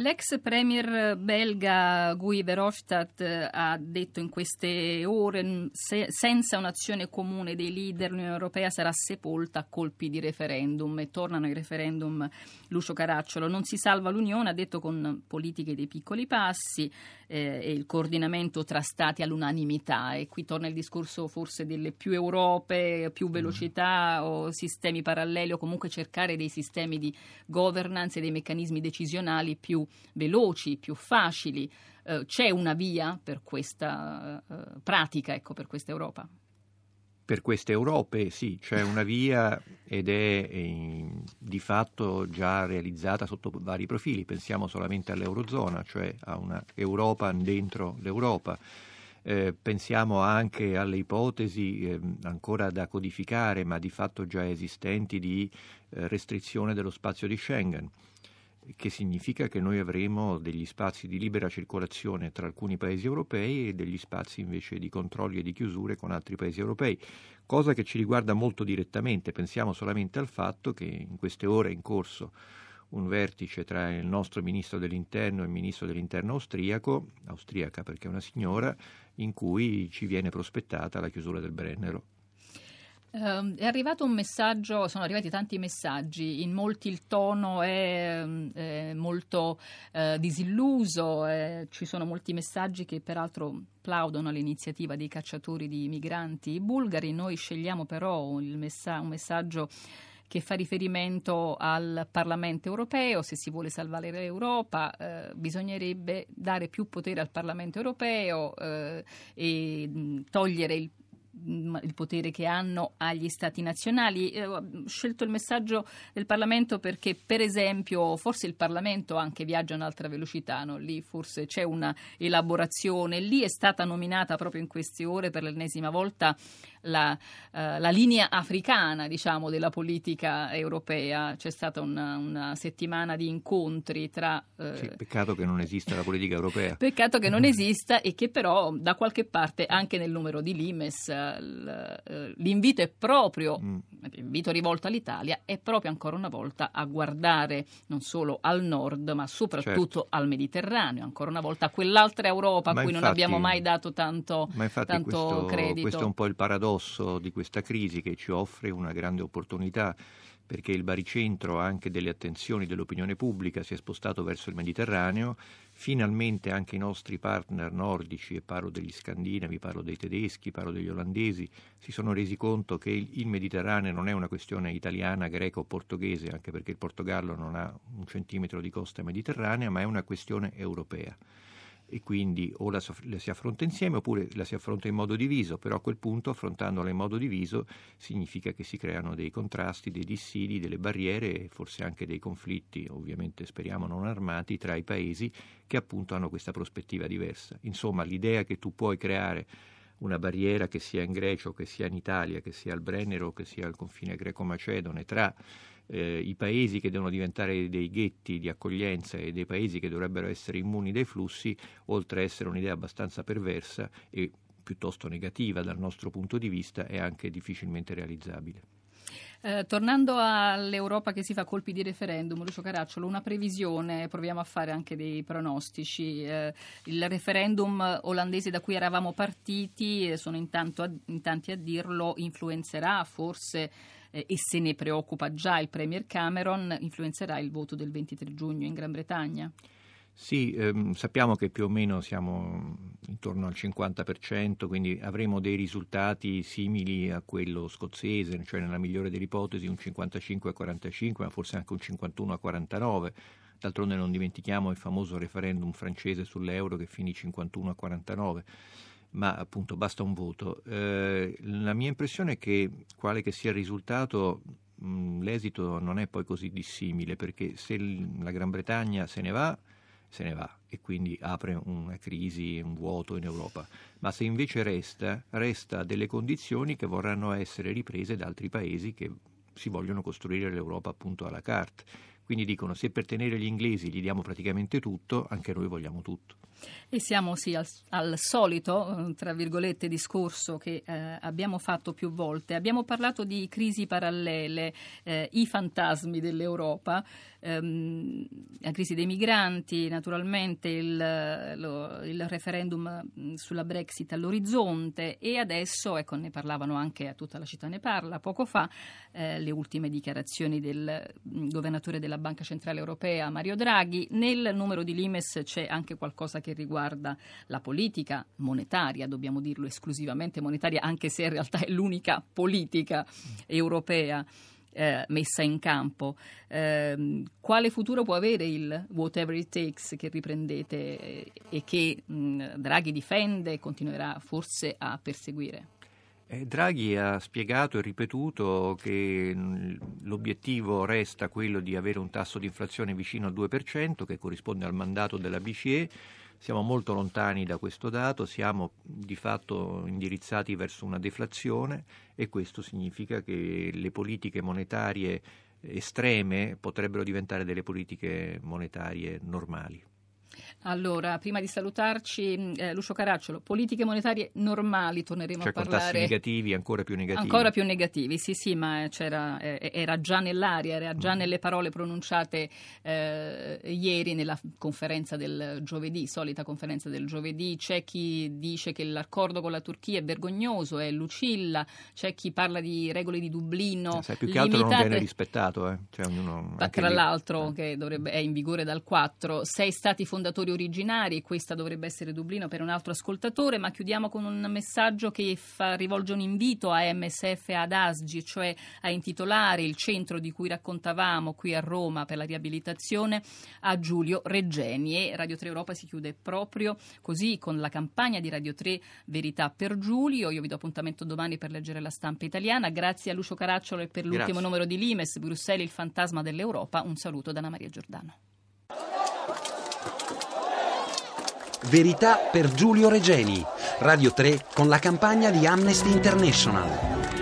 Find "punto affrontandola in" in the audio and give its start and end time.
185.96-186.96